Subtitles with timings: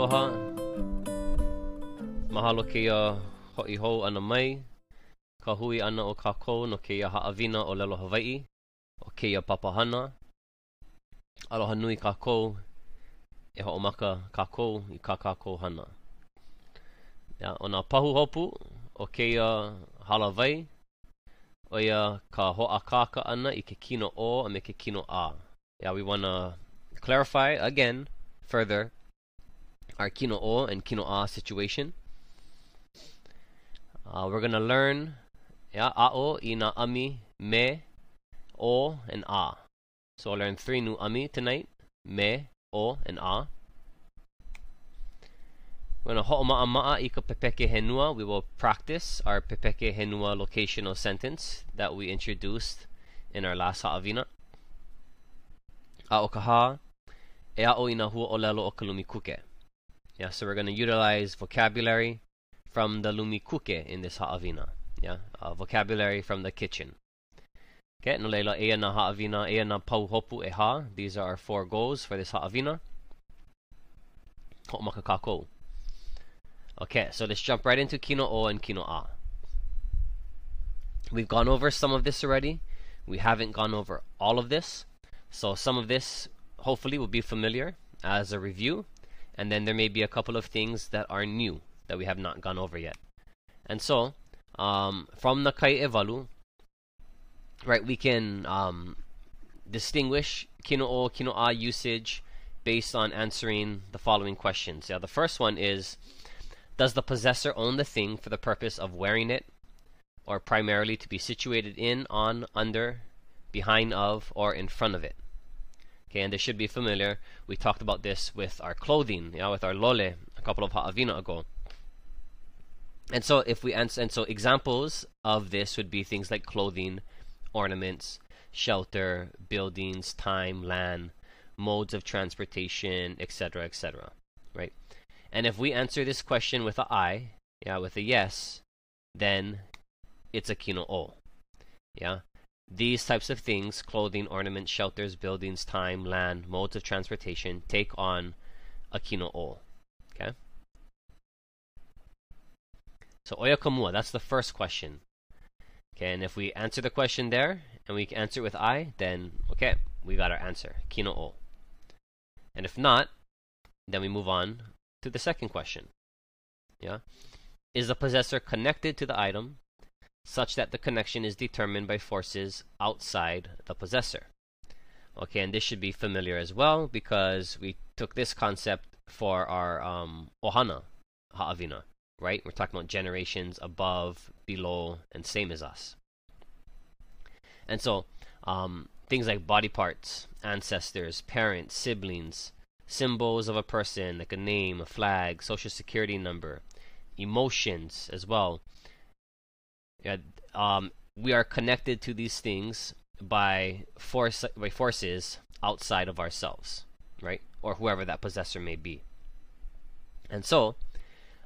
[0.00, 0.32] aloha.
[2.32, 3.20] Mahalo ke ia
[3.56, 4.64] ho'i hou ana mai.
[5.44, 8.40] Ka hui ana o kākou no ke ia haawina o lelo Hawaii.
[9.04, 10.12] O ke ia papahana.
[11.52, 12.56] Aloha nui kākou.
[13.52, 15.84] E ho maka kākou i kā kākou hana.
[17.36, 18.48] Ia, o nā pahu hopu
[18.96, 19.76] o ke ia
[20.08, 20.64] halawai.
[21.68, 25.36] O ia ka hoa kāka ana i ke kino o a me ke kino a.
[25.82, 26.56] Yeah, we want to
[27.04, 28.08] clarify again
[28.48, 28.92] further
[30.00, 31.92] our Kino O and Kino A situation.
[34.08, 35.16] Uh, we're going to learn
[35.74, 37.82] yeah, Ao, Ina, Ami, Me,
[38.58, 39.58] O, and A.
[40.16, 41.68] So I'll learn three new Ami tonight.
[42.06, 43.48] Me, O, and A.
[46.02, 48.16] We're going to ho'oma'a ika pepeke henua.
[48.16, 52.86] We will practice our pepeke henua locational sentence that we introduced
[53.34, 54.24] in our last ha'avina.
[56.10, 56.78] A o kaha,
[57.58, 59.40] e a o ina hua o lelo o ka lumi kuke.
[60.20, 62.20] Yeah, so we're going to utilize vocabulary
[62.70, 64.68] from the lumikuke in this ha'avina.
[65.00, 66.96] Yeah, uh, vocabulary from the kitchen.
[68.02, 70.84] Okay, no leila ea na ha'avina, ea na pauhopu e ha.
[70.94, 72.80] These are our four goals for this ha'avina.
[74.68, 75.46] Ho'omaka kako.
[76.82, 79.08] Okay, so let's jump right into Kino O and Kino A.
[81.10, 82.60] We've gone over some of this already.
[83.06, 84.84] We haven't gone over all of this.
[85.30, 88.84] So some of this hopefully will be familiar as a review
[89.40, 92.18] and then there may be a couple of things that are new that we have
[92.18, 92.98] not gone over yet.
[93.64, 94.12] And so,
[94.58, 96.26] um, from the Kai Evalu,
[97.64, 98.96] right, we can um,
[99.68, 102.22] distinguish Kino O, Kino A usage
[102.64, 104.90] based on answering the following questions.
[104.90, 105.96] Yeah, the first one is
[106.76, 109.46] Does the possessor own the thing for the purpose of wearing it,
[110.26, 113.00] or primarily to be situated in, on, under,
[113.52, 115.16] behind of, or in front of it?
[116.10, 117.20] Okay, and they should be familiar.
[117.46, 121.18] We talked about this with our clothing, yeah, with our lole a couple of ha'avina
[121.18, 121.44] ago.
[123.12, 127.00] And so if we answer, and so examples of this would be things like clothing,
[127.52, 128.18] ornaments,
[128.50, 131.10] shelter, buildings, time, land,
[131.56, 134.12] modes of transportation, etc., etc.
[134.54, 134.72] Right?
[135.32, 137.32] And if we answer this question with a I,
[137.64, 138.62] yeah, with a yes,
[139.14, 139.60] then
[140.32, 141.14] it's a kino o.
[141.94, 142.20] Yeah.
[142.70, 148.34] These types of things, clothing, ornaments, shelters, buildings, time, land, modes of transportation, take on
[148.92, 149.58] a kino o.
[150.14, 150.32] Okay?
[153.24, 155.00] So oya kamua, that's the first question.
[155.96, 159.32] Okay, and if we answer the question there, and we answer it with I, then
[159.50, 161.34] okay, we got our answer, kino o.
[162.54, 163.08] And if not,
[163.86, 164.62] then we move on
[165.02, 165.88] to the second question.
[166.80, 166.98] Yeah?
[167.74, 169.58] Is the possessor connected to the item
[170.30, 174.28] such that the connection is determined by forces outside the possessor.
[175.20, 179.82] Okay, and this should be familiar as well because we took this concept for our
[179.82, 180.82] um, ohana
[181.34, 181.82] ha'avina,
[182.20, 182.42] right?
[182.44, 185.96] We're talking about generations above, below, and same as us.
[187.66, 188.04] And so,
[188.44, 192.52] um, things like body parts, ancestors, parents, siblings,
[192.86, 196.60] symbols of a person, like a name, a flag, social security number,
[197.16, 198.60] emotions as well
[200.04, 200.16] yeah,
[200.54, 206.84] um, we are connected to these things by force by forces outside of ourselves,
[207.20, 207.42] right?
[207.62, 209.02] Or whoever that possessor may be.
[210.30, 210.76] And so,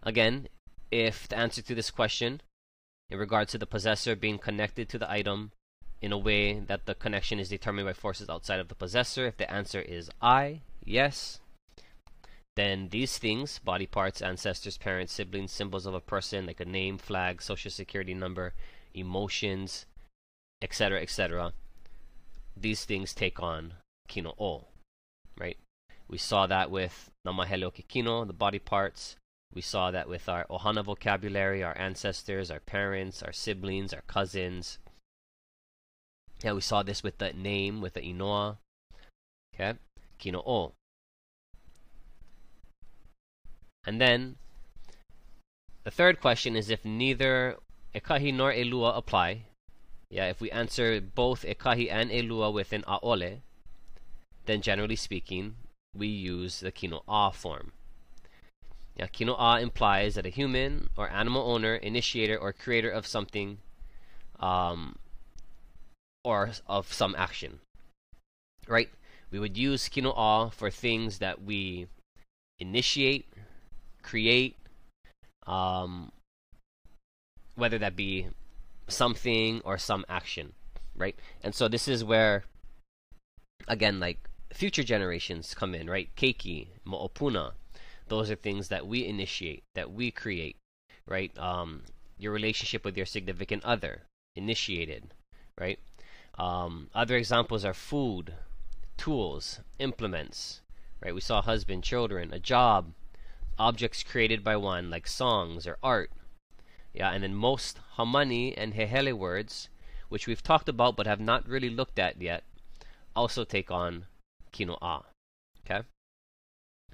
[0.02, 0.48] again,
[0.90, 2.40] if the answer to this question
[3.10, 5.52] in regards to the possessor being connected to the item
[6.00, 9.36] in a way that the connection is determined by forces outside of the possessor, if
[9.36, 11.40] the answer is I, yes,
[12.56, 16.98] then these things body parts, ancestors, parents, siblings, symbols of a person, like a name,
[16.98, 18.54] flag, social security number,
[18.94, 19.86] emotions,
[20.62, 21.52] etc., etc.
[22.56, 23.74] These things take on
[24.08, 24.66] kino o,
[25.38, 25.58] right?
[26.08, 29.16] We saw that with namahele kino, the body parts.
[29.52, 34.78] We saw that with our ohana vocabulary, our ancestors, our parents, our siblings, our cousins.
[36.42, 38.58] Yeah, we saw this with the name, with the inoa.
[39.54, 39.78] Okay,
[40.18, 40.72] kino o.
[43.86, 44.36] And then
[45.84, 47.56] the third question is if neither
[47.94, 49.42] ekahi nor elua apply.
[50.10, 53.40] Yeah, if we answer both ekahi and elua with an aole,
[54.46, 55.56] then generally speaking,
[55.94, 57.72] we use the kino a form.
[58.96, 63.58] Yeah, kino a implies that a human or animal owner, initiator, or creator of something
[64.40, 64.96] um,
[66.22, 67.60] or of some action.
[68.68, 68.90] Right?
[69.30, 71.88] We would use kino a for things that we
[72.58, 73.26] initiate,
[74.04, 74.56] create,
[75.46, 76.12] um,
[77.56, 78.28] whether that be
[78.86, 80.52] something or some action,
[80.94, 81.16] right?
[81.42, 82.44] And so this is where,
[83.66, 84.18] again, like
[84.52, 86.08] future generations come in, right?
[86.16, 87.52] Keiki, Mo'opuna,
[88.08, 90.56] those are things that we initiate, that we create,
[91.06, 91.36] right?
[91.38, 91.82] Um,
[92.18, 94.02] your relationship with your significant other,
[94.36, 95.14] initiated,
[95.58, 95.78] right?
[96.38, 98.34] Um, other examples are food,
[98.96, 100.60] tools, implements,
[101.02, 101.14] right?
[101.14, 102.92] We saw husband, children, a job,
[103.58, 106.10] objects created by one, like songs or art.
[106.92, 109.68] Yeah, and then most hamani and hehele words,
[110.08, 112.44] which we've talked about but have not really looked at yet,
[113.16, 114.06] also take on
[114.52, 115.04] kinoa.
[115.64, 115.86] Okay?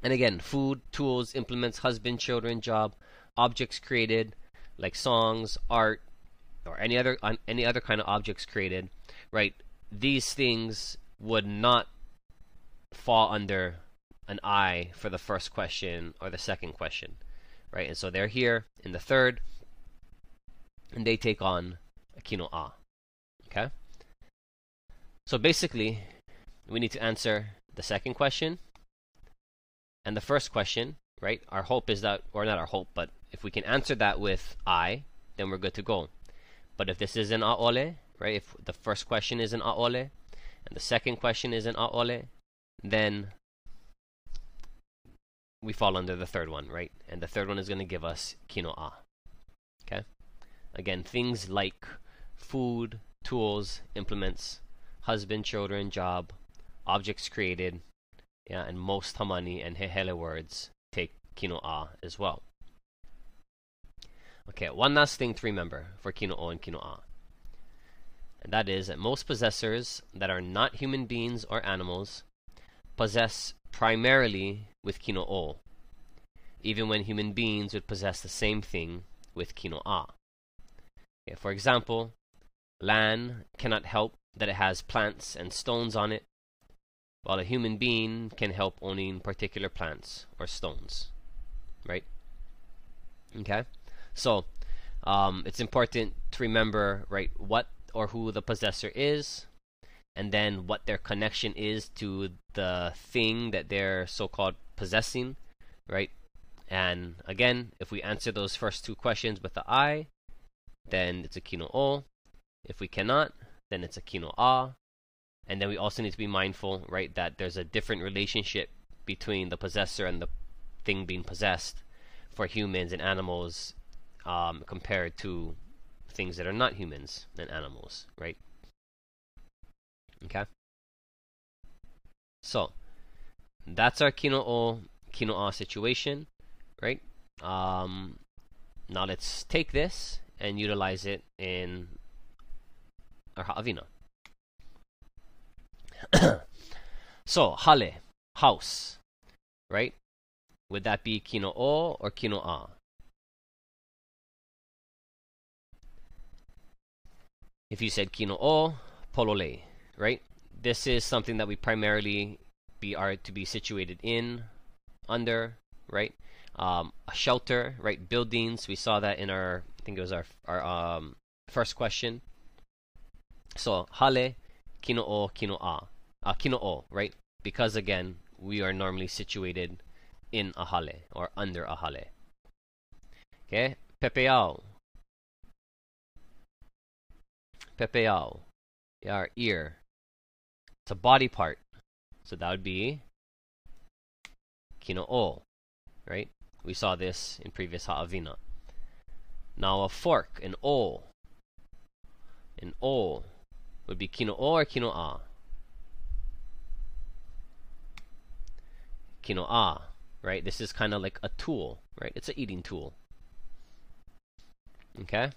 [0.03, 2.95] And again, food, tools, implements, husband, children, job,
[3.37, 4.35] objects created,
[4.79, 6.01] like songs, art,
[6.65, 7.19] or any other
[7.49, 8.89] any other kind of objects created,
[9.31, 9.55] right?
[9.93, 11.89] These things would not
[12.93, 13.77] fall under
[14.31, 17.17] an I for the first question or the second question,
[17.73, 17.89] right?
[17.89, 19.41] And so they're here in the third,
[20.95, 21.79] and they take on
[22.17, 22.73] a kino a.
[23.49, 23.71] Okay?
[25.27, 25.99] So basically,
[26.69, 28.61] we need to answer the second question
[30.05, 31.43] and the first question, right?
[31.49, 34.57] Our hope is that, or not our hope, but if we can answer that with
[34.65, 35.03] I,
[35.37, 36.09] then we're good to go.
[36.77, 38.37] But if this is an aole, right?
[38.37, 40.11] If the first question is an aole,
[40.67, 42.27] and the second question is an aole,
[42.83, 43.33] then
[45.63, 46.93] we fall under the third one, right?
[47.09, 48.93] And the third one is going to give us kinoa.
[49.85, 50.05] Okay?
[50.75, 51.87] Again, things like
[52.35, 54.61] food, tools, implements,
[55.03, 56.33] husband, children, job,
[56.87, 57.81] objects created,
[58.49, 62.43] yeah, and most hamani and hehele words take kinoa as well.
[64.49, 67.01] Okay, one last thing to remember for kino'o and kinoa.
[68.43, 72.25] And that is that most possessors that are not human beings or animals
[73.01, 75.57] possess primarily with kino'o,
[76.63, 79.05] even when human beings would possess the same thing
[79.35, 80.11] with kino'a.
[81.27, 82.13] Okay, for example,
[82.79, 86.25] land cannot help that it has plants and stones on it,
[87.23, 91.09] while a human being can help owning particular plants or stones.
[91.89, 92.05] Right?
[93.35, 93.63] Okay?
[94.13, 94.45] So,
[95.05, 99.47] um, it's important to remember, right, what or who the possessor is,
[100.17, 105.37] and then what their connection is to the thing that they're so called possessing,
[105.89, 106.11] right?
[106.69, 110.07] And again, if we answer those first two questions with the I,
[110.89, 112.05] then it's a kino o.
[112.65, 113.33] If we cannot,
[113.71, 114.75] then it's a kino a.
[115.47, 118.71] And then we also need to be mindful, right, that there's a different relationship
[119.05, 120.29] between the possessor and the
[120.85, 121.83] thing being possessed
[122.35, 123.75] for humans and animals
[124.25, 125.57] um, compared to
[126.09, 128.37] things that are not humans and animals, right?
[130.25, 130.45] Okay?
[132.43, 132.73] So,
[133.67, 134.81] that's our Kino-o,
[135.13, 136.27] Kino-a situation,
[136.83, 137.01] right?
[137.43, 138.19] Um,
[138.89, 141.89] now let's take this and utilize it in
[143.37, 143.85] our Ha'avina.
[147.27, 147.93] so, hale,
[148.37, 148.99] house,
[149.71, 149.95] right?
[150.71, 152.71] Would that be Kino-o or Kino-a?
[157.71, 158.75] If you said Kino-o,
[159.13, 159.70] Polole,
[160.01, 160.23] right?
[160.63, 162.39] This is something that we primarily
[162.81, 164.45] be are to be situated in,
[165.09, 165.57] under,
[165.91, 166.15] right?
[166.57, 168.09] Um, a shelter, right?
[168.09, 168.67] Buildings.
[168.67, 171.17] We saw that in our, I think it was our our um,
[171.49, 172.23] first question.
[173.57, 174.35] So hale,
[174.81, 175.89] kino-o, kino-a,
[176.25, 177.13] uh, kino-o, right?
[177.43, 179.83] Because again, we are normally situated
[180.33, 182.09] in a hale or under a hale.
[183.47, 184.63] Okay, pepeao,
[187.77, 188.41] pepeao,
[189.09, 189.80] our ear.
[190.85, 191.59] It's a body part.
[192.25, 193.01] So that would be
[194.81, 195.43] kino-o,
[196.07, 196.29] right?
[196.65, 198.37] We saw this in previous ha'avina.
[199.57, 201.03] Now a fork, an o.
[202.59, 203.23] An o
[203.87, 205.21] would be kino-o or kino-a?
[209.23, 209.83] Kino-a,
[210.23, 210.45] right?
[210.45, 212.13] This is kind of like a tool, right?
[212.15, 212.95] It's an eating tool.
[215.01, 215.31] Okay?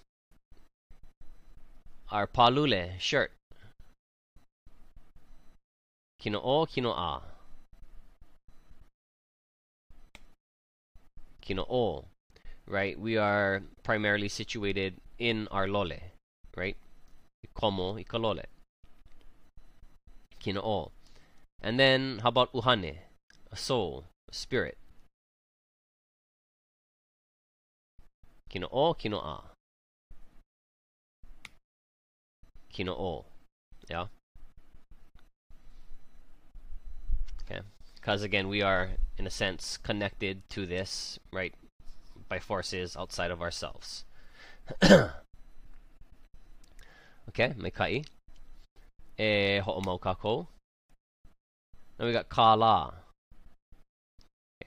[2.10, 3.32] Our palule, shirt.
[6.24, 7.20] Kino-o, kino-a.
[11.42, 12.06] Kino-o,
[12.66, 12.98] right?
[12.98, 16.00] We are primarily situated in our lole,
[16.56, 16.78] right?
[17.52, 18.44] Como ikalole.
[20.38, 20.92] Kino-o.
[21.60, 22.96] And then, how about uhane?
[23.52, 24.78] A soul, a spirit.
[28.48, 29.42] Kino-o, kino-a.
[32.72, 33.26] Kino-o.
[33.90, 34.06] Yeah?
[37.44, 37.60] Okay.
[37.96, 41.54] Because again, we are, in a sense, connected to this, right,
[42.28, 44.04] by forces outside of ourselves.
[47.28, 48.04] okay, may kai.
[49.16, 50.46] E eh, ho'omau kako.
[51.96, 52.94] Then we got kala.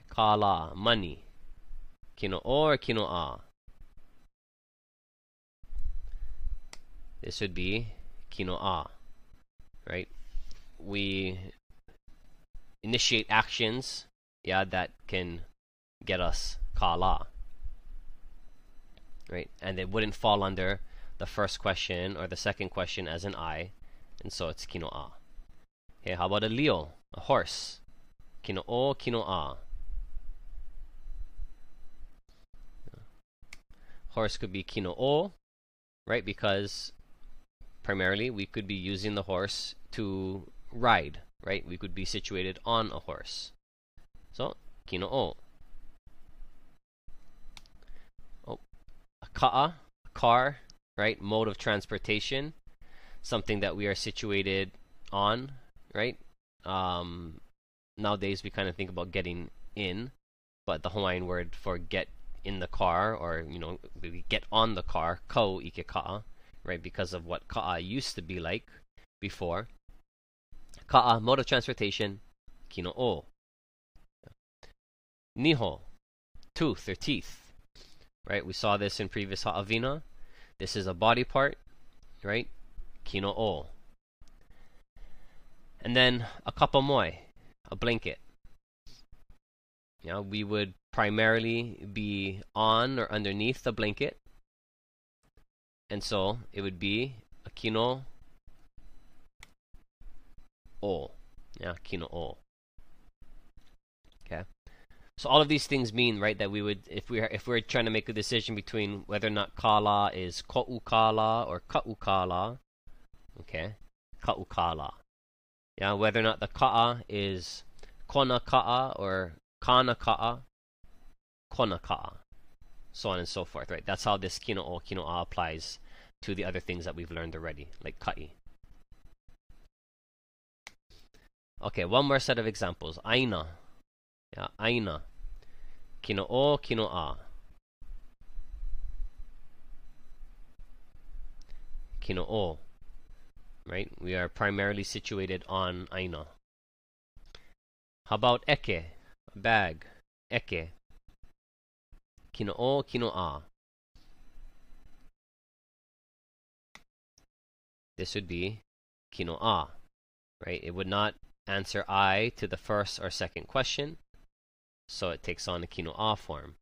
[0.08, 1.22] kala, money.
[2.16, 3.40] Kino or kino a.
[7.22, 7.88] This would be
[8.30, 8.90] kino a,
[9.86, 10.08] right?
[10.78, 11.38] We
[12.82, 14.06] initiate actions,
[14.44, 15.42] yeah, that can
[16.04, 17.26] get us kala,
[19.28, 19.50] right?
[19.60, 20.80] And it wouldn't fall under
[21.18, 23.72] the first question or the second question as an I,
[24.22, 25.12] and so it's kino a.
[26.02, 27.80] Okay, how about a Leo, a horse?
[28.42, 29.58] Kino o, kino a.
[34.10, 35.32] Horse could be kino o,
[36.06, 36.24] right?
[36.24, 36.92] Because
[37.82, 41.66] primarily we could be using the horse to ride, right?
[41.66, 43.52] We could be situated on a horse.
[44.32, 45.36] So, kino o.
[48.46, 48.60] Oh,
[49.22, 49.74] a ka'a,
[50.14, 50.58] car,
[50.96, 51.20] right?
[51.20, 52.54] Mode of transportation,
[53.22, 54.72] something that we are situated
[55.12, 55.52] on,
[55.94, 56.18] right?
[56.64, 57.40] Um,
[57.96, 60.10] nowadays we kind of think about getting in,
[60.66, 62.08] but the Hawaiian word for get
[62.44, 66.24] in the car or you know we get on the car, ko ike ka'a,
[66.64, 66.82] right?
[66.82, 68.66] Because of what ka'a used to be like
[69.20, 69.68] before.
[70.88, 72.20] Ka'a, ah, mode of transportation,
[72.70, 73.26] kino o.
[75.38, 75.80] Niho,
[76.54, 77.52] tooth or teeth.
[78.26, 78.44] Right?
[78.44, 80.02] We saw this in previous ha'avina.
[80.58, 81.58] This is a body part,
[82.24, 82.48] right?
[83.04, 83.66] Kino o.
[85.80, 87.14] And then a kapamoe,
[87.70, 88.18] a blanket.
[90.02, 94.16] You know, we would primarily be on or underneath the blanket.
[95.90, 97.16] And so it would be
[97.46, 98.04] a kino
[100.82, 101.12] o.
[101.60, 102.38] Yeah, kino.
[104.26, 104.44] Okay.
[105.18, 107.60] So all of these things mean, right, that we would, if we are, if we're
[107.60, 111.96] trying to make a decision between whether or not kala is ko'u kala or ka'u
[111.98, 112.60] kala,
[113.40, 113.74] okay,
[114.22, 114.92] ka'u kala.
[115.76, 117.64] Yeah, whether or not the ka'a is
[118.06, 120.42] kona ka'a or kana ka'a,
[121.50, 122.18] kona ka'a,
[122.92, 123.84] so on and so forth, right?
[123.84, 125.80] That's how this kino o, kino a applies
[126.22, 128.37] to the other things that we've learned already, like ka'i.
[131.60, 132.98] Okay, one more set of examples.
[133.04, 133.46] Aina.
[134.36, 135.02] Yeah, aina.
[136.02, 137.18] Kino o, kino a.
[142.00, 142.58] Kino o.
[143.66, 143.90] Right?
[144.00, 146.26] We are primarily situated on aina.
[148.06, 148.84] How about eke?
[149.34, 149.84] Bag.
[150.30, 150.70] Eke.
[152.32, 153.42] Kino o, kino a.
[157.96, 158.60] This would be
[159.10, 159.70] kino a.
[160.46, 160.60] Right?
[160.62, 161.14] It would not
[161.48, 163.96] answer I to the first or second question.
[164.88, 166.56] So it takes on the kino a form.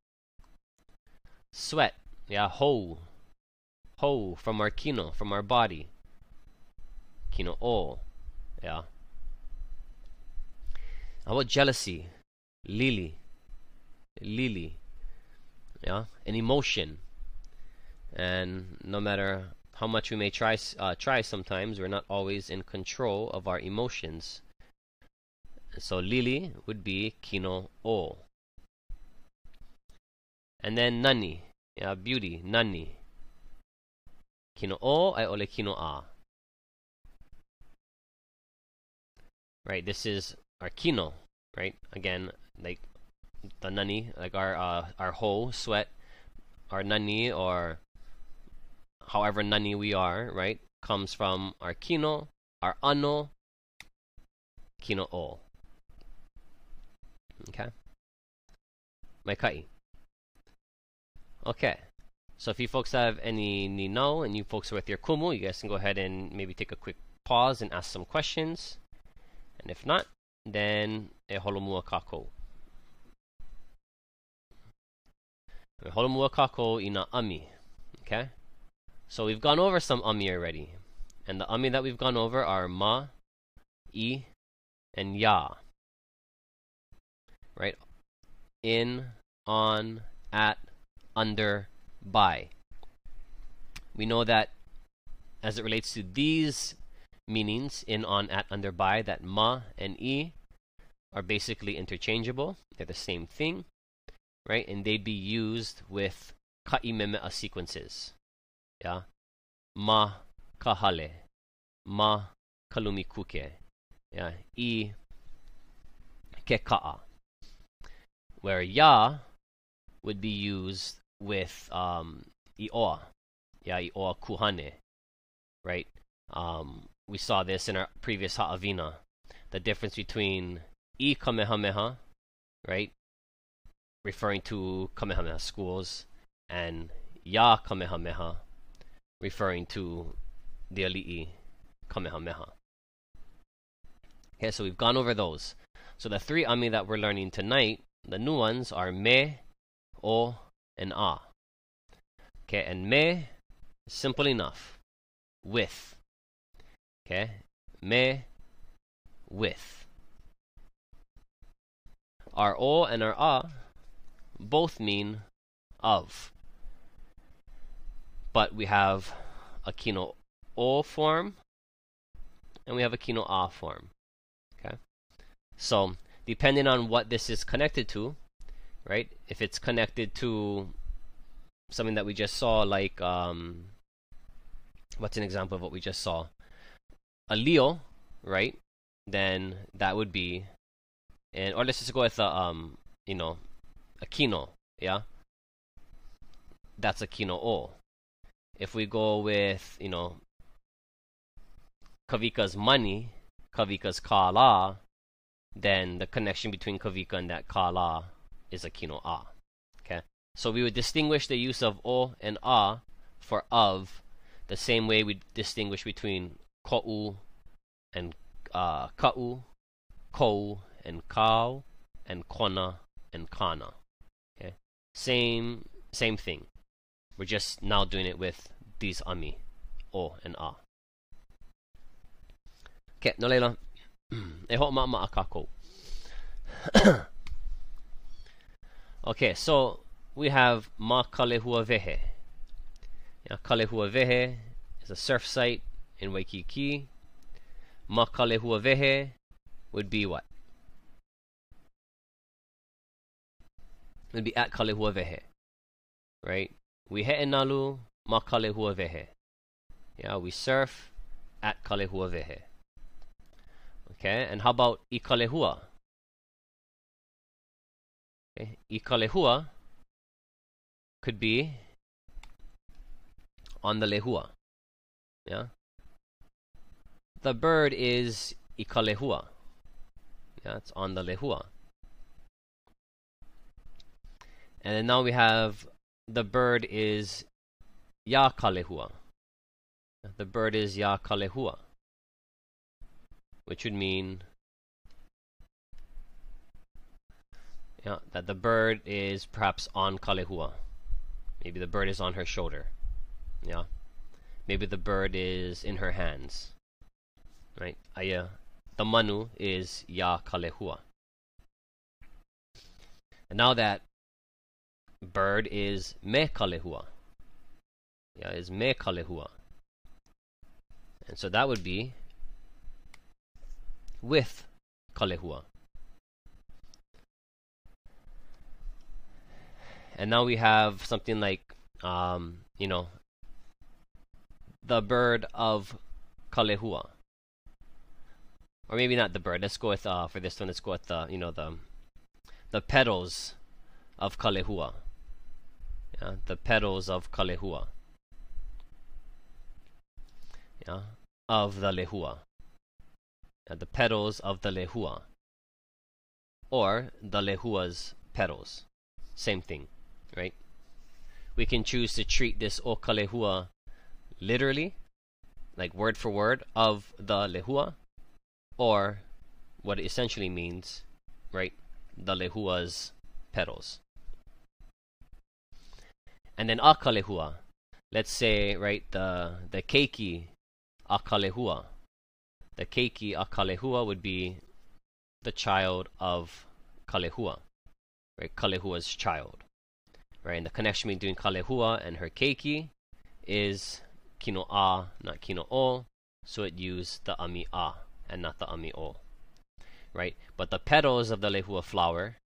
[1.52, 1.95] Sweat.
[2.28, 2.99] Yeah, ho.
[3.99, 5.88] Ho from our kino, from our body.
[7.31, 8.00] Kino o.
[8.62, 8.83] Yeah.
[11.26, 12.09] How about jealousy?
[12.66, 13.16] Lili.
[14.21, 14.78] Lili.
[15.83, 16.99] Yeah, an emotion.
[18.12, 22.62] And no matter how much we may try, uh, try sometimes, we're not always in
[22.62, 24.40] control of our emotions.
[25.78, 28.18] So lili would be kino o.
[30.61, 31.42] And then nani,
[31.76, 32.97] yeah, beauty, nani.
[34.56, 36.04] Kino o ole kino a.
[39.66, 41.12] Right, this is our kino,
[41.56, 41.76] right?
[41.92, 42.80] Again, like
[43.61, 45.88] the nani, like our uh, our ho, sweat,
[46.71, 47.78] our nani or
[49.09, 50.59] however nani we are, right?
[50.83, 52.28] Comes from our kino,
[52.62, 53.30] our ano,
[54.80, 55.40] kino o.
[57.49, 57.69] Okay.
[59.26, 59.64] Maikai.
[61.45, 61.76] Okay.
[62.38, 65.35] So if you folks have any ni no and you folks are with your kumu,
[65.35, 68.78] you guys can go ahead and maybe take a quick pause and ask some questions.
[69.61, 70.07] And if not,
[70.45, 72.26] then e holomua kako.
[75.85, 77.49] E holomua kako ina ami.
[78.02, 78.31] Okay?
[79.09, 80.71] So we've gone over some ami already.
[81.26, 83.07] And the ami that we've gone over are ma,
[83.95, 84.26] i,
[84.95, 85.55] and ya
[87.56, 87.76] right?
[88.62, 89.06] In,
[89.46, 90.58] on, at,
[91.14, 91.68] under,
[92.04, 92.48] by.
[93.96, 94.50] We know that
[95.42, 96.75] as it relates to these
[97.28, 100.32] meanings, in, on, at, under, by, that ma and e
[101.12, 102.56] are basically interchangeable.
[102.76, 103.64] They're the same thing,
[104.46, 104.66] right?
[104.68, 106.32] And they'd be used with
[106.68, 108.12] ka'imemea sequences.
[108.84, 109.02] Yeah?
[109.75, 110.12] Ma
[110.60, 111.10] kahale.
[111.86, 112.25] Ma
[112.72, 113.52] kalumikuke.
[114.12, 114.32] Yeah?
[114.58, 114.92] I
[116.46, 117.05] keka'a
[118.40, 119.19] where ya
[120.02, 122.26] would be used with um,
[122.59, 123.00] ioa,
[123.64, 124.73] yeah, ioa kuhane,
[125.64, 125.88] right?
[126.33, 128.95] Um, we saw this in our previous ha'avina,
[129.50, 130.61] the difference between
[131.00, 131.97] i kamehameha,
[132.66, 132.90] right,
[134.07, 136.07] referring to Kamehameha schools,
[136.49, 136.90] and
[137.25, 138.37] Ya Kamehameha,
[139.21, 140.14] referring to
[140.71, 141.28] the Ali'i
[141.90, 142.52] Kamehameha.
[144.38, 145.57] Okay, so we've gone over those.
[145.99, 149.38] So the three ami that we're learning tonight, the new ones are me,
[150.02, 150.36] o,
[150.78, 151.18] and a.
[152.44, 153.28] Okay, and me,
[153.88, 154.78] simple enough.
[155.44, 155.96] With.
[157.06, 157.30] Okay,
[157.82, 158.25] me,
[159.28, 159.84] with.
[162.34, 163.48] Our o and our a
[164.38, 165.22] both mean
[165.80, 166.32] of.
[168.32, 169.14] But we have
[169.64, 170.14] a kino
[170.56, 171.34] o form
[172.66, 173.90] and we have a kino a form.
[174.58, 174.76] Okay?
[175.56, 175.94] So,
[176.26, 178.16] depending on what this is connected to,
[178.88, 179.09] right?
[179.28, 180.68] If it's connected to
[181.71, 183.66] something that we just saw, like, um,
[184.99, 186.26] what's an example of what we just saw?
[187.28, 187.80] A Leo,
[188.23, 188.56] right?
[189.06, 190.47] Then that would be,
[191.33, 193.38] and or let's just go with a, um, you know,
[194.02, 195.02] a Kino, yeah?
[196.78, 197.71] That's a Kino O.
[198.59, 200.16] If we go with, you know,
[202.11, 203.11] Kavika's money,
[203.54, 204.78] Kavika's Kala,
[205.56, 208.10] then the connection between Kavika and that Kala
[208.50, 209.22] is a Kino A.
[209.80, 210.02] Okay?
[210.36, 212.82] So we would distinguish the use of O and A
[213.20, 214.02] for of
[214.48, 217.16] the same way we distinguish between Ko'u
[217.92, 218.14] and
[218.54, 219.42] uh, Ka'u,
[220.12, 221.64] Kou and Kau,
[222.04, 222.80] and Kona
[223.12, 223.72] and Kana.
[224.38, 224.54] Okay?
[224.94, 226.46] Same same thing.
[227.16, 229.38] We're just now doing it with these ami,
[229.94, 230.56] O and A.
[233.00, 233.56] Okay, no.
[234.48, 235.48] E ho ma ma akako.
[239.06, 239.80] Okay, so
[240.14, 241.98] we have Ma Kalehua Vehe.
[243.28, 244.36] Yeah, Kalehua Vehe
[244.82, 245.62] is a surf site
[245.98, 246.88] in Waikiki.
[247.88, 249.11] Ma Kalehua Vehe
[249.72, 250.24] would be what?
[254.11, 255.20] It would be at Kalehua Vehe.
[256.24, 256.52] Right?
[256.88, 259.09] We he'enalu ma Kalehua Vehe.
[259.98, 260.92] Yeah, we surf
[261.42, 262.42] at Kalehua Vehe.
[263.98, 265.61] Okay, and how about Ikalehua?
[268.38, 268.59] Okay.
[268.70, 269.46] Ikalehua
[271.00, 271.54] could be
[273.62, 274.28] on the lehua.
[275.24, 275.46] Yeah.
[277.22, 279.26] The bird is Ikalehua.
[280.44, 281.46] Yeah, it's on the lehua.
[284.61, 285.66] And then now we have
[286.06, 287.24] the bird is
[288.06, 288.90] Yakalehua.
[290.16, 291.59] The bird is Yakalehua.
[293.46, 294.22] Which would mean
[297.87, 300.54] Yeah, that the bird is perhaps on Kalehua.
[301.44, 302.66] Maybe the bird is on her shoulder.
[303.46, 303.64] Yeah.
[304.48, 306.50] Maybe the bird is in her hands.
[307.61, 307.76] Right?
[307.96, 308.26] Aya.
[308.76, 310.80] The manu is Ya Kalehua.
[313.30, 313.82] And now that
[315.00, 316.87] bird is Me Kalehua.
[318.18, 319.28] Yeah, is Me Kalehua.
[321.06, 321.92] And so that would be
[324.02, 324.44] with
[324.94, 325.44] Kalehua.
[329.96, 332.88] and now we have something like um, you know
[334.62, 335.78] the bird of
[336.30, 336.88] Kalehua.
[338.68, 339.42] Or maybe not the bird.
[339.42, 340.48] Let's go with uh, for this one.
[340.48, 341.56] Let's go with the you know the
[342.50, 343.35] the petals
[343.98, 344.74] of Kalehua.
[346.02, 347.68] Yeah, the petals of Kalehua.
[350.66, 350.80] Yeah,
[351.28, 352.18] of the lehua.
[353.48, 355.02] Yeah, the petals of the lehua.
[356.50, 358.64] Or the lehua's petals.
[359.14, 359.68] Same thing
[360.16, 360.35] right?
[361.37, 363.48] We can choose to treat this o kalehua
[364.20, 364.74] literally,
[365.56, 367.74] like word for word of the lehua,
[368.56, 369.00] or
[369.62, 370.82] what it essentially means,
[371.32, 371.52] right?
[371.96, 372.92] The lehua's
[373.32, 373.80] petals.
[376.38, 377.35] And then akalehua,
[377.92, 380.28] let's say, right, the the keiki
[380.90, 381.66] akalehua.
[382.57, 384.37] The keiki akalehua would be
[385.23, 386.47] the child of
[386.88, 387.40] Kalehua,
[388.19, 388.35] right?
[388.37, 389.45] Kalehua's child
[390.27, 390.37] right?
[390.37, 392.69] And the connection between Kalehua and her keiki
[393.27, 393.81] is
[394.19, 395.87] Kino A, not Kino O,
[396.25, 397.73] so it used the Ami A
[398.11, 398.97] and not the Ami O,
[399.95, 400.16] right?
[400.37, 402.16] But the petals of the Lehua flower,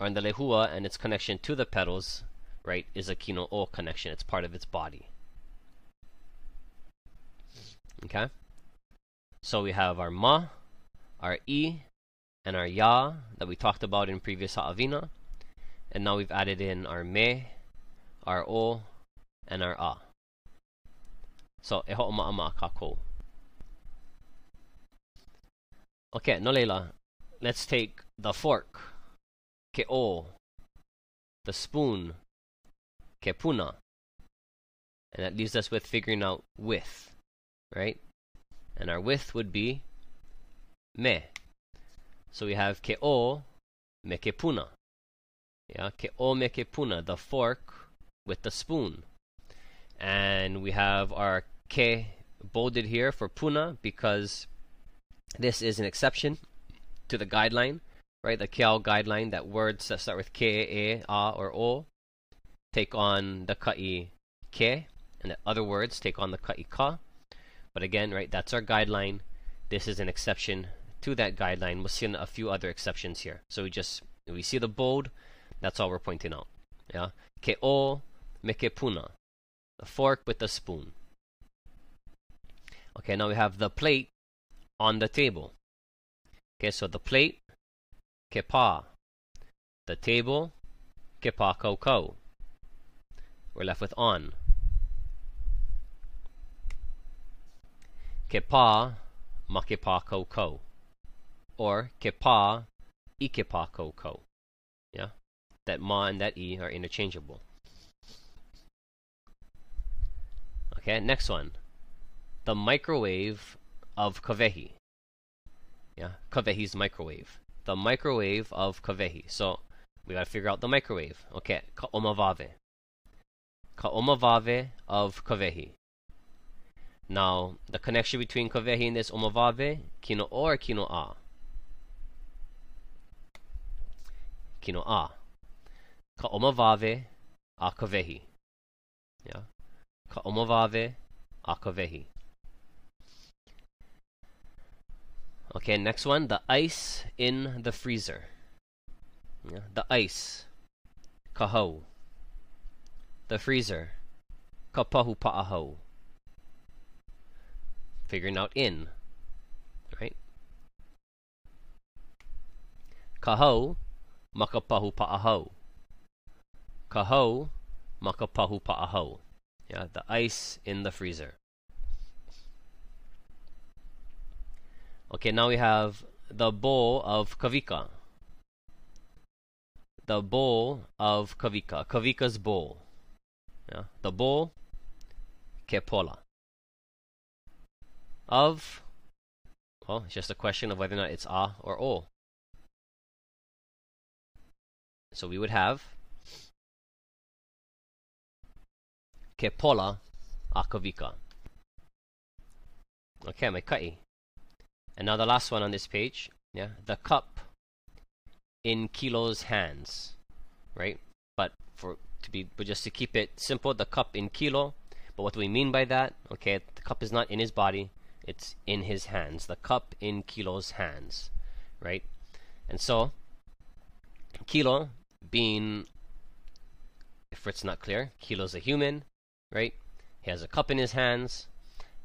[0.00, 2.24] or in the Lehua and its connection to the petals,
[2.64, 4.12] right, is a Kino O connection.
[4.12, 5.08] It's part of its body.
[8.04, 8.28] Okay?
[9.46, 10.46] So we have our Ma,
[11.20, 11.82] our I,
[12.44, 15.08] and our Ya that we talked about in previous Ha'avina.
[15.92, 17.46] And now we've added in our me,
[18.26, 18.82] our o,
[19.46, 19.98] and our a.
[21.62, 22.98] So, e ho'o ma'ama ka ko.
[26.16, 26.90] Okay, no leila.
[27.40, 28.80] Let's take the fork.
[29.72, 30.26] Ke o.
[31.44, 32.14] the spoon,
[33.22, 33.76] kepuna.
[35.12, 37.14] And that leaves us with figuring out with,
[37.72, 38.00] right?
[38.76, 39.82] And our width would be
[40.96, 41.24] me.
[42.30, 43.42] So we have ke o
[44.04, 44.18] me.
[45.68, 47.88] Yeah, ke o me the fork
[48.26, 49.04] with the spoon.
[49.98, 52.06] And we have our ke
[52.52, 54.46] bolded here for puna because
[55.38, 56.38] this is an exception
[57.08, 57.80] to the guideline,
[58.22, 58.38] right?
[58.38, 61.86] The Kiao guideline that words that start with ke, e, a, or o
[62.72, 64.10] take on the ka'i
[64.52, 64.86] ke,
[65.20, 66.98] and the other words take on the ka'i ka.
[67.76, 69.20] But again, right, that's our guideline.
[69.68, 70.68] This is an exception
[71.02, 71.80] to that guideline.
[71.80, 73.42] We'll see a few other exceptions here.
[73.50, 75.10] So we just we see the bold,
[75.60, 76.46] that's all we're pointing out.
[76.94, 77.10] Yeah.
[77.42, 78.00] Ke o
[78.42, 79.10] me ke puna.
[79.78, 80.92] The fork with the spoon.
[82.98, 84.08] Okay, now we have the plate
[84.80, 85.52] on the table.
[86.58, 87.40] Okay, so the plate,
[88.32, 88.84] kepa.
[89.86, 90.54] The table,
[91.20, 92.16] kepa ko
[93.52, 94.32] We're left with on.
[98.28, 98.96] Kepa,
[99.48, 100.60] makepa ko
[101.58, 102.66] Or kepa,
[103.20, 104.20] ikepa ko
[104.92, 105.10] Yeah,
[105.66, 107.40] that ma and that e are interchangeable.
[110.78, 111.52] Okay, next one
[112.46, 113.56] the microwave
[113.96, 114.70] of Kavehi.
[115.96, 117.38] Yeah, Kavehi's microwave.
[117.64, 119.24] The microwave of Kavehi.
[119.26, 119.58] So
[120.06, 121.24] we gotta figure out the microwave.
[121.34, 122.50] Okay, Ka'omavave.
[123.76, 125.70] Ka'omavave of Kavehi.
[127.08, 131.16] Now, the connection between Kavehi and this Omavave, Kino or Kino A?
[134.60, 135.10] Kino A.
[136.18, 137.04] Ka'omavave
[137.58, 138.22] a Kavehi.
[139.24, 139.42] Yeah.
[140.10, 140.94] Ka'omavave
[141.44, 142.06] a Kavehi.
[145.54, 148.24] Okay, next one, the ice in the freezer.
[149.50, 150.44] Yeah, the ice,
[151.34, 151.80] kaho.
[153.28, 153.92] The freezer,
[154.74, 155.76] kapahu pa'aho.
[158.06, 158.88] Figuring out in,
[160.00, 160.16] right?
[163.20, 163.76] Kaho,
[164.36, 165.50] makapahu pa'aho.
[166.88, 167.48] Kaho,
[168.00, 169.18] makapahu pa'aho.
[169.68, 171.34] Yeah, the ice in the freezer.
[175.12, 177.88] Okay, now we have the bowl of Kavika.
[180.06, 181.86] The bowl of Kavika.
[181.88, 182.78] Kavika's bowl.
[183.72, 184.52] Yeah, the bowl,
[185.66, 186.18] Kepola.
[188.28, 188.82] Of,
[189.86, 192.06] well, it's just a question of whether or not it's A or O.
[195.12, 195.82] So we would have
[199.38, 199.98] Kepola
[200.54, 201.14] Akavika.
[203.26, 203.98] Okay, my kai.
[204.96, 207.40] And now the last one on this page, yeah, the cup
[208.64, 210.14] in kilos hands,
[210.74, 210.98] right?
[211.36, 214.74] But for to be, but just to keep it simple, the cup in kilo.
[215.16, 216.14] But what do we mean by that?
[216.32, 217.90] Okay, the cup is not in his body;
[218.26, 219.46] it's in his hands.
[219.46, 221.30] The cup in kilos hands,
[221.80, 222.02] right?
[222.68, 223.12] And so,
[224.46, 224.90] kilo
[225.30, 225.86] being,
[227.30, 229.04] if it's not clear, kilo's a human,
[229.52, 229.74] right?
[230.20, 231.46] He has a cup in his hands,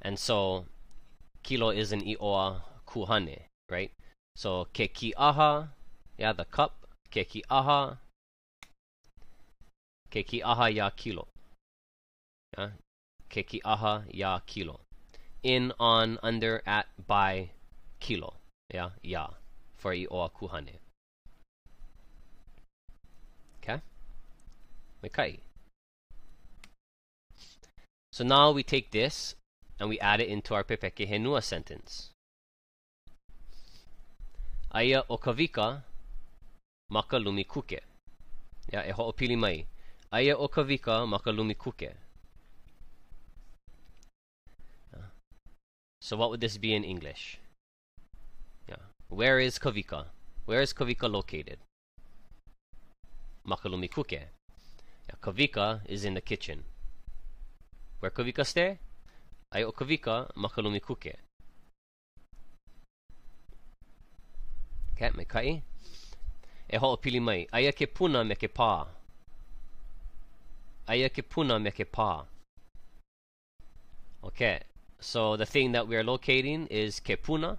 [0.02, 0.66] and so
[1.44, 3.92] kilo is an ioa kuhane, right?
[4.36, 5.70] So keki aha,
[6.18, 7.98] yeah, the cup, keki aha,
[10.12, 11.28] keki aha ya kilo.
[12.58, 12.70] Yeah?
[13.30, 14.82] Keki aha ya kilo.
[15.44, 17.50] In, on, under, at, by,
[18.00, 18.36] kilo.
[18.74, 19.28] Yeah, yeah,
[19.78, 20.78] For i o kuhane.
[23.58, 23.82] Okay?
[25.04, 25.40] Mekai.
[28.12, 29.36] So now we take this
[29.80, 32.12] and we add it into our Pepeke Henua sentence.
[34.72, 35.82] Aia o kawika
[36.90, 37.80] maka lumi kuke.
[38.72, 39.66] Ya, e ho'opili mai.
[40.12, 41.96] Aia o kawika maka lumi kuke.
[46.02, 47.38] So what would this be in English?
[48.68, 48.84] Yeah.
[49.10, 50.06] Where is Kavika?
[50.46, 51.60] Where is Kavika located?
[53.48, 54.20] Makalumi kuke.
[55.08, 56.64] Yeah, Kavika is in the kitchen.
[58.00, 58.80] Where Kavika stay?
[59.54, 61.14] Ay o Kavika makalumi kuke.
[64.96, 65.62] Okay, me kai.
[66.68, 67.48] E ho'opili mai.
[67.54, 68.88] Aia ke puna me ke pā.
[70.88, 72.26] Aia ke puna me ke pā.
[74.24, 74.62] Okay,
[75.02, 77.58] so the thing that we are locating is Kepuna,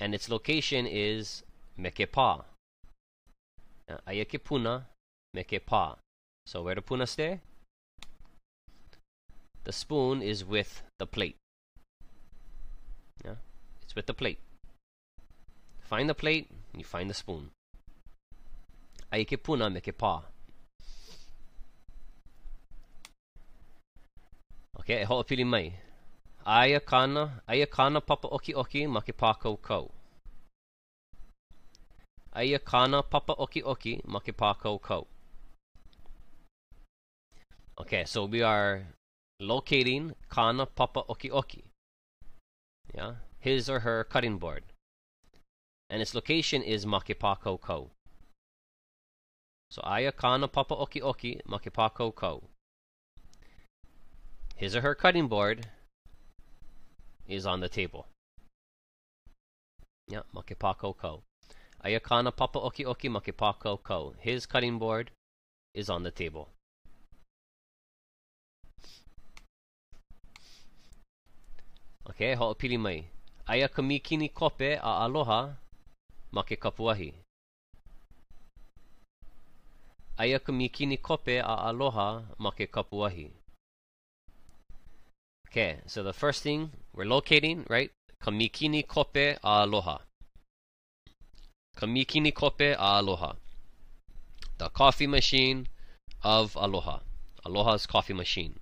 [0.00, 1.44] and its location is
[1.78, 2.04] Mekepa.
[2.04, 2.44] ke pā.
[4.06, 4.86] Aia ke puna
[5.34, 5.96] me ke pā.
[6.46, 7.40] So where the puna stay?
[9.62, 11.36] The spoon is with the plate.
[13.24, 13.36] Yeah,
[13.82, 14.38] it's with the plate.
[15.80, 17.50] Find the plate, you find the spoon.
[19.12, 20.24] Ai ke puna me ke pā.
[24.80, 25.83] Okay, e ho'opili mai.
[26.46, 29.90] Aia kana, aia kana papa oki oki ma ke pā kou kou.
[32.32, 34.32] Aia kana papa oki oki ma ke.
[37.78, 38.82] Okay, so we are
[39.40, 41.64] locating kana papa oki oki.
[42.94, 44.64] Yeah, his or her cutting board.
[45.90, 47.90] And its location is Makipako Ko.
[49.70, 52.42] So Aya Kana Papa Oki Oki Makipako Ko.
[54.56, 55.66] His or her cutting board
[57.28, 58.06] is on the table.
[60.08, 61.22] Yeah, Makipako Ko.
[61.82, 64.14] Aya Kana Papa Oki Oki Makipako Ko.
[64.20, 65.10] His cutting board
[65.74, 66.48] is on the table.
[72.10, 73.04] Okay, ho'opili mai.
[73.48, 75.56] Aia ka mikini kope a aloha
[76.32, 77.14] ma ke kapuahi.
[80.18, 83.30] Aia ka mikini kope a aloha ma ke kapuahi.
[85.54, 87.92] Okay, so the first thing we're locating, right?
[88.20, 89.98] Kamikini kope aloha.
[91.76, 93.34] Kamikini kope aloha.
[94.58, 95.68] The coffee machine
[96.24, 97.02] of aloha.
[97.46, 98.58] Aloha's coffee machine.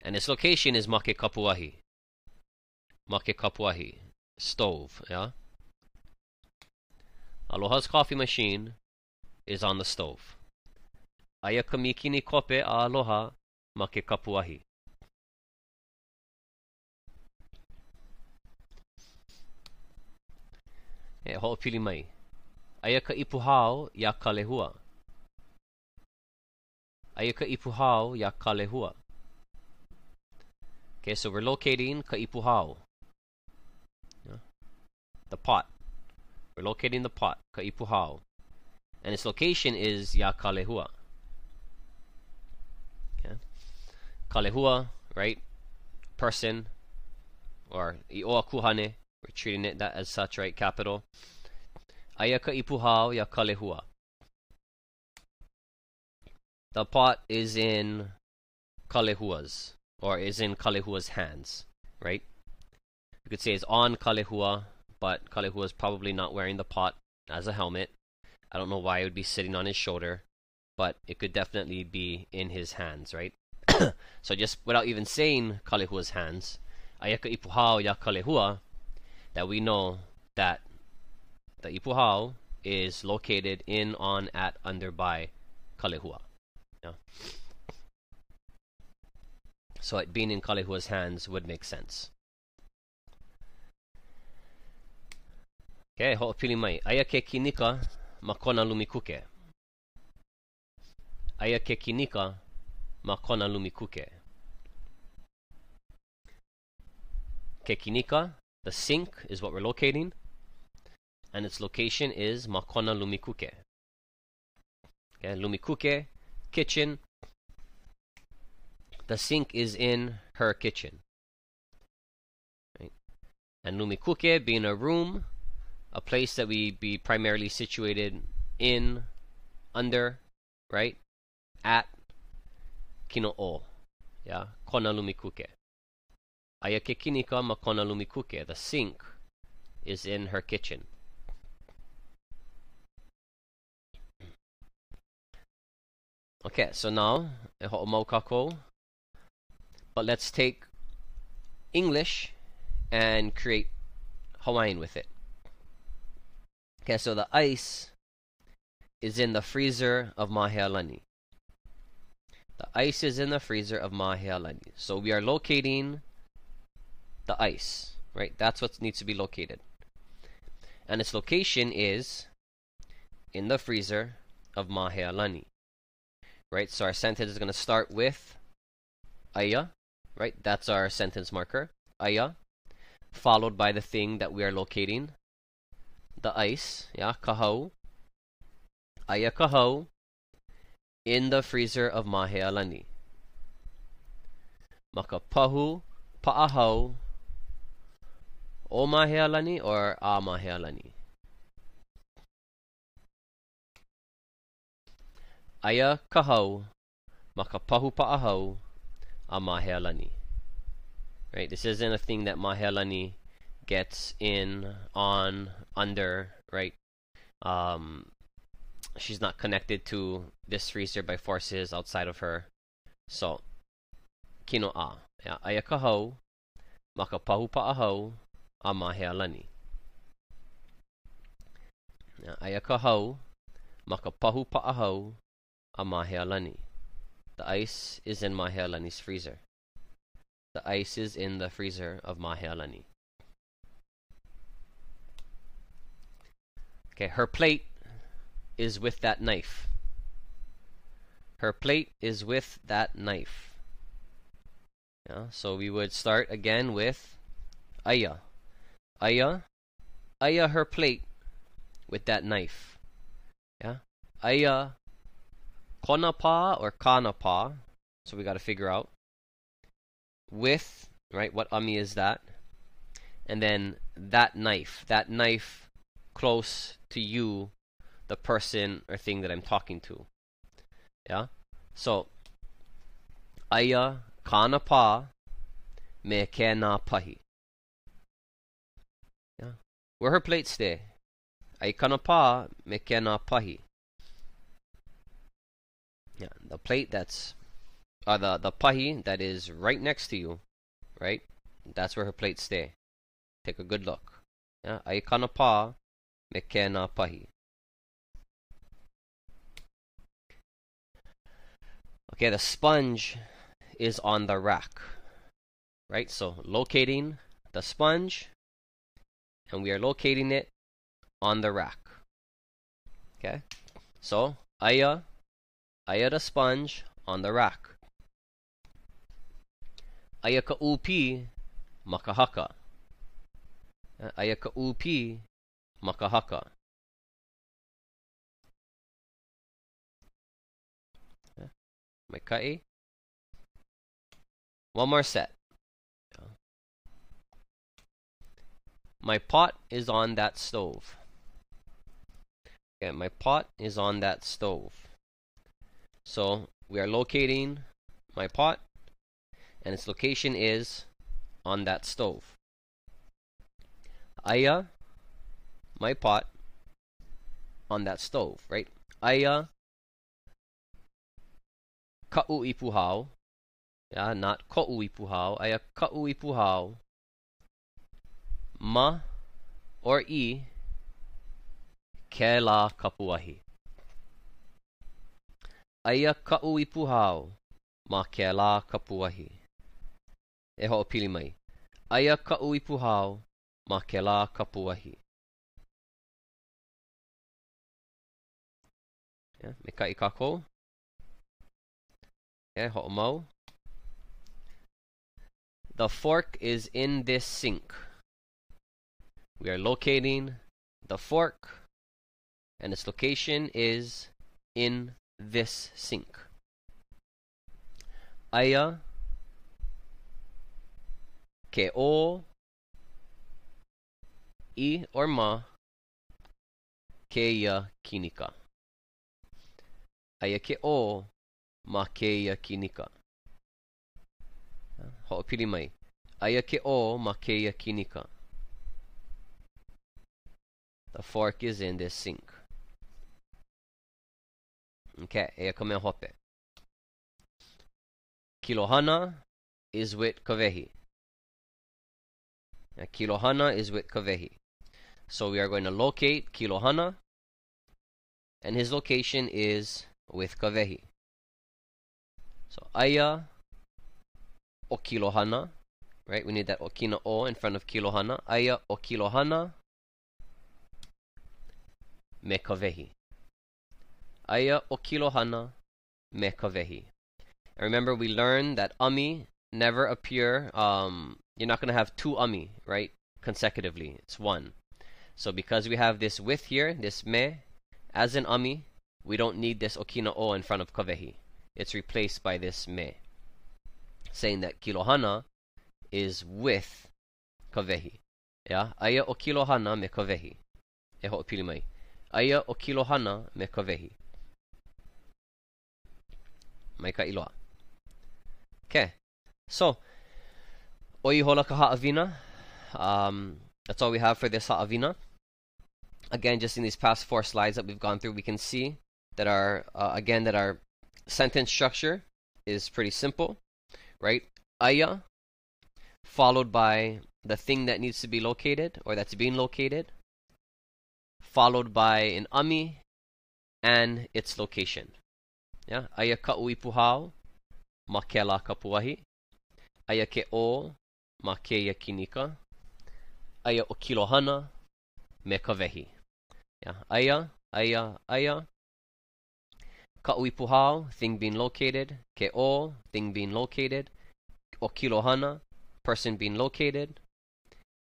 [0.00, 1.74] And its location is Make Kapuahi.
[3.06, 3.96] Make Kapuahi.
[4.38, 5.32] Stove, yeah?
[7.50, 8.72] Aloha's coffee machine
[9.46, 10.34] is on the stove.
[11.42, 13.32] Aia ka mikini kope aloha
[13.76, 14.62] ma ke kapuahi.
[21.28, 21.34] E
[21.78, 22.06] mai.
[22.82, 24.74] Aia ka ipuhao ka.
[27.16, 28.94] Aia ka ipuhao ka.
[31.02, 32.76] Okay, so we're locating ka ipuhao.
[35.30, 35.66] The pot.
[36.56, 38.20] We're locating the pot, Ka'ipuhao.
[39.04, 40.88] And its location is Ya Kalehua.
[43.20, 43.36] Okay.
[44.30, 45.38] Kalehua, right?
[46.16, 46.66] Person,
[47.70, 48.94] or Ioa Kuhane.
[49.22, 50.54] We're treating it that as such, right?
[50.54, 51.04] Capital.
[52.18, 53.82] Aya Ka'ipuhao Ya Kalehua.
[56.72, 58.12] The pot is in
[58.88, 61.64] Kalehua's, or is in Kalehua's hands,
[62.02, 62.22] right?
[63.24, 64.64] You could say it's on Kalehua,
[65.00, 66.96] but Kalehua is probably not wearing the pot
[67.28, 67.90] as a helmet.
[68.50, 70.22] I don't know why it would be sitting on his shoulder,
[70.76, 73.34] but it could definitely be in his hands, right?
[74.22, 76.58] so just without even saying Kalehua's hands,
[77.02, 78.60] Ayaka Ipuhao ya Kalehua,
[79.34, 79.98] that we know
[80.36, 80.60] that
[81.62, 85.28] the Ipuhao is located in, on, at, under, by
[85.78, 86.20] Kalehua.
[86.82, 86.92] Yeah.
[89.80, 92.10] So it being in Kalehua's hands would make sense.
[95.98, 96.80] Okay, ho'opili mai.
[96.84, 97.80] Aia ke kinika
[98.22, 99.22] ma kona lumikuke.
[101.40, 102.34] Aia ke kinika
[103.02, 104.06] ma kona lumikuke.
[107.64, 108.34] Ke kinika,
[108.68, 110.12] the sink is what we're locating,
[111.32, 113.50] and its location is Makona Lumikuke.
[115.16, 116.04] Okay, Lumikuke,
[116.52, 116.98] kitchen.
[119.06, 120.98] The sink is in her kitchen.
[122.78, 122.92] Right?
[123.64, 125.24] And Lumikuke being a room,
[125.90, 128.20] a place that we be primarily situated
[128.58, 129.04] in,
[129.74, 130.18] under,
[130.70, 130.98] right?
[131.64, 131.86] At
[133.08, 133.62] Kino'o.
[134.26, 135.46] Yeah, Kona Lumikuke.
[136.64, 138.46] Ayakekinika ma konalumikuke.
[138.46, 139.02] The sink
[139.84, 140.86] is in her kitchen.
[146.44, 148.56] Okay, so now, kako.
[149.94, 150.64] But let's take
[151.72, 152.32] English
[152.90, 153.68] and create
[154.40, 155.06] Hawaiian with it.
[156.82, 157.90] Okay, so the ice
[159.02, 161.00] is in the freezer of Mahealani.
[162.58, 164.72] The ice is in the freezer of Mahealani.
[164.74, 166.00] So we are locating
[167.28, 168.32] the ice, right?
[168.36, 169.60] That's what needs to be located.
[170.88, 172.26] And its location is
[173.32, 174.16] in the freezer
[174.56, 175.44] of Mahealani.
[176.50, 176.70] Right?
[176.70, 178.34] So our sentence is going to start with
[179.36, 179.66] Aya,
[180.16, 180.34] right?
[180.42, 181.70] That's our sentence marker.
[182.00, 182.30] Aya,
[183.12, 185.10] followed by the thing that we are locating,
[186.20, 187.70] the ice, yeah, kahau,
[189.08, 189.86] aya kahau,
[191.04, 192.84] in the freezer of Mahealani.
[194.96, 195.82] Makapahu
[196.22, 196.94] pa'ahau
[198.70, 200.92] o Mahealani or a Mahealani.
[205.62, 206.64] Aya kahau,
[207.36, 208.56] makapahu pa'ahau
[209.28, 210.10] a Mahealani.
[211.34, 213.14] Right, this isn't a thing that Mahealani
[213.66, 216.72] gets in, on, under, right?
[217.42, 218.06] Um,
[218.96, 222.46] she's not connected to this freezer by forces outside of her.
[223.08, 223.40] So,
[224.46, 224.98] kino a.
[225.44, 226.16] Aya ka hau,
[228.64, 229.46] maka pahu pa hau, a mahea lani.
[232.40, 235.14] Aya ka pahu pa hau,
[235.74, 236.56] a mahea lani.
[237.36, 239.38] The ice is in mahea lani's freezer.
[240.54, 242.84] The ice is in the freezer of mahea lani.
[246.94, 247.66] Okay, her plate
[248.58, 249.68] is with that knife.
[251.36, 253.54] Her plate is with that knife.
[255.08, 257.16] Yeah, so we would start again with
[257.86, 258.18] Aya.
[259.00, 259.40] Aya.
[260.20, 261.02] Aya her plate
[261.88, 262.78] with that knife.
[263.62, 263.76] Yeah.
[264.22, 264.70] Aya
[265.84, 267.54] konapa or kanapa.
[268.06, 268.88] So we got to figure out
[270.30, 271.32] with, right?
[271.32, 272.20] What ami is that?
[273.26, 274.84] And then that knife.
[274.88, 275.68] That knife
[276.14, 277.50] close to you,
[278.08, 280.06] the person or thing that I'm talking to.
[281.08, 281.26] Yeah?
[281.74, 282.08] So,
[283.52, 285.06] aya kana pa
[286.02, 287.18] me kena pahi.
[287.18, 287.27] Yeah?
[289.98, 290.82] Where her plates stay?
[291.60, 293.58] Ai kana pa pahi.
[296.18, 297.34] Yeah, the plate that's
[298.06, 300.40] uh, the the pahi that is right next to you,
[301.00, 301.22] right?
[301.74, 302.72] That's where her plates stay.
[303.44, 304.22] Take a good look.
[304.64, 305.74] Yeah, ai kana pa
[306.34, 307.26] Pahi.
[312.12, 313.16] Okay, the sponge
[313.78, 314.80] is on the rack.
[315.90, 316.10] Right?
[316.10, 317.18] So locating
[317.52, 318.28] the sponge
[319.52, 320.48] and we are locating it
[321.22, 321.78] on the rack.
[323.18, 323.42] Okay?
[324.00, 325.02] So aya
[325.86, 327.76] aya the sponge on the rack.
[330.22, 331.26] Aya ka upi
[331.86, 332.52] makahaka.
[334.02, 335.18] Uh, aya ka upi
[335.82, 336.42] Makahaka.
[341.38, 341.46] Uh,
[342.12, 342.60] Maikai.
[344.72, 345.37] One more set.
[349.02, 350.96] My pot is on that stove.
[352.82, 354.88] Okay, my pot is on that stove.
[356.04, 357.60] So we are locating
[358.14, 358.60] my pot
[359.62, 360.84] and its location is
[361.44, 362.34] on that stove.
[364.24, 364.64] Aya
[365.78, 366.26] my pot
[367.70, 368.68] on that stove, right?
[369.02, 369.48] Aya
[372.10, 373.08] ka'u ipuhau.
[373.92, 375.36] Yeah, not ko'u ipuhau.
[375.40, 376.76] Aya ka'u ipuhau.
[378.60, 379.00] ma
[379.82, 380.42] or i
[382.10, 383.38] ke la kapuahi.
[385.84, 387.32] Aia ka ui puhao
[387.88, 389.30] ma ke la kapuahi.
[390.58, 391.34] E ho pili mai.
[391.90, 393.22] Aia ka ui puhao
[393.70, 394.94] ma ke la kapuahi.
[399.40, 400.42] Yeah, me ka i ka kou.
[402.56, 403.24] Yeah, ho mau.
[405.76, 407.72] The fork is in this sink.
[409.40, 410.34] We are locating
[410.88, 411.60] the fork
[412.58, 414.08] and its location is
[414.56, 416.18] in this sink.
[418.32, 418.78] Aya
[421.52, 422.24] ke o
[424.56, 425.42] i or ma
[427.08, 428.32] keia kinika.
[430.20, 431.06] Aia ke o
[431.64, 432.88] ma keia kinika.
[435.08, 435.70] Ho'opili mai.
[436.20, 438.08] Aia ke o ma keia kinika.
[440.98, 442.24] The fork is in this sink.
[445.04, 446.06] Okay, mea hope.
[448.44, 449.14] Kilohana
[449.72, 450.70] is with kavehi.
[452.92, 454.32] Kilohana is with kavehi.
[455.06, 456.96] So we are going to locate Kilohana,
[458.42, 460.80] and his location is with kavehi.
[462.48, 463.20] So aya
[464.68, 465.50] o kilohana,
[466.08, 466.26] right?
[466.26, 468.18] We need that okina o in front of kilohana.
[468.26, 468.76] Aya o
[472.22, 472.90] me kavehi.
[474.28, 475.52] Aya o kilohana
[476.12, 476.84] me kavehi.
[477.56, 480.50] And remember, we learned that ami never appear.
[480.54, 482.92] Um, you're not going to have two ami, right?
[483.20, 484.52] Consecutively, it's one.
[485.16, 487.38] So because we have this with here, this me,
[487.92, 488.64] as an ami,
[489.04, 491.14] we don't need this okina o in front of kavehi.
[491.56, 492.94] It's replaced by this me.
[494.12, 495.24] Saying that kilohana
[495.90, 496.86] is with
[497.52, 497.94] kavehi.
[498.48, 498.72] Yeah?
[498.78, 500.36] Aya o kilohana me kavehi.
[501.02, 501.24] E ho
[502.12, 503.90] Aya o kilohana me kavehi.
[506.78, 507.30] Mai ka iloa.
[508.66, 508.92] Okay.
[509.48, 509.78] So,
[511.04, 512.12] oi hola ka ha'avina.
[512.74, 514.94] Um, that's all we have for this ha'avina.
[516.10, 518.78] again, just in these past four slides that we've gone through, we can see
[519.16, 520.58] that our, uh, again, that our
[521.06, 522.04] sentence structure
[522.46, 523.38] is pretty simple,
[524.00, 524.22] right?
[524.60, 524.98] Aya,
[526.04, 529.92] followed by the thing that needs to be located or that's being located,
[531.28, 532.80] followed by an ami
[533.62, 534.92] and its location.
[535.66, 537.12] Yeah, aya ka ui puhao,
[537.88, 538.98] ma ke la kapuahi,
[539.88, 540.72] aya ke o,
[541.22, 542.36] ma ke yakinika,
[543.44, 544.48] aya o kilohana,
[545.24, 545.54] me ka.
[546.64, 548.46] Yeah, aya, aya, aya.
[550.02, 551.98] Ka uipuhao, thing being located.
[552.16, 553.90] Ke o, thing being located.
[554.60, 555.40] O kilohana,
[555.84, 557.00] person being located.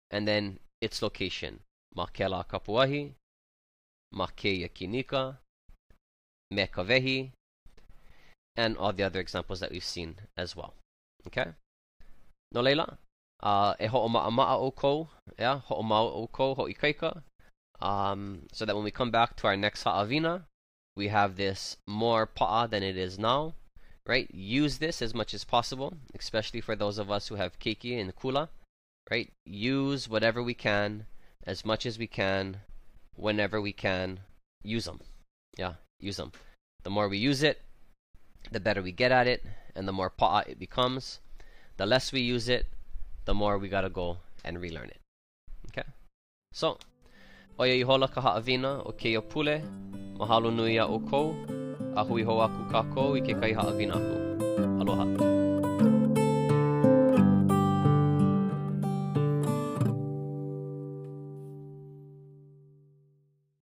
[0.10, 1.60] And then its location.
[1.96, 3.14] makela kapuahi,
[4.12, 5.38] ma ke yakinika,
[6.51, 7.32] me ka vehi,
[8.55, 10.74] and all the other examples that we've seen as well.
[11.28, 11.51] Okay?
[12.51, 12.97] No leila,
[13.41, 15.07] uh, e ho'oma'ama'a o kou,
[15.39, 17.24] yeah, ho'oma'o o kou, ho'ikaika,
[17.80, 20.43] um, so that when we come back to our next ha'avina,
[20.95, 23.53] we have this more pa'a than it is now,
[24.05, 24.30] right?
[24.34, 28.16] Use this as much as possible, especially for those of us who have keiki and
[28.16, 28.49] kula,
[29.09, 29.32] right?
[29.45, 31.05] Use whatever we can,
[31.43, 32.62] as much as we can,
[33.16, 34.20] whenever we can,
[34.64, 34.99] use them.
[35.57, 36.32] Yeah, use them.
[36.84, 37.62] The more we use it,
[38.51, 39.43] the better we get at it,
[39.76, 41.20] and the more pa'a it becomes.
[41.78, 42.66] The less we use it,
[43.26, 44.99] the more we gotta go and relearn it.
[45.68, 45.88] Okay?
[46.53, 46.78] So,
[47.59, 49.62] Oia i hola ka haawina o ke pule,
[50.18, 51.36] mahalo nui a o kou,
[51.95, 54.18] a hui ho aku kako i ke kai aku.
[54.82, 55.41] Aloha.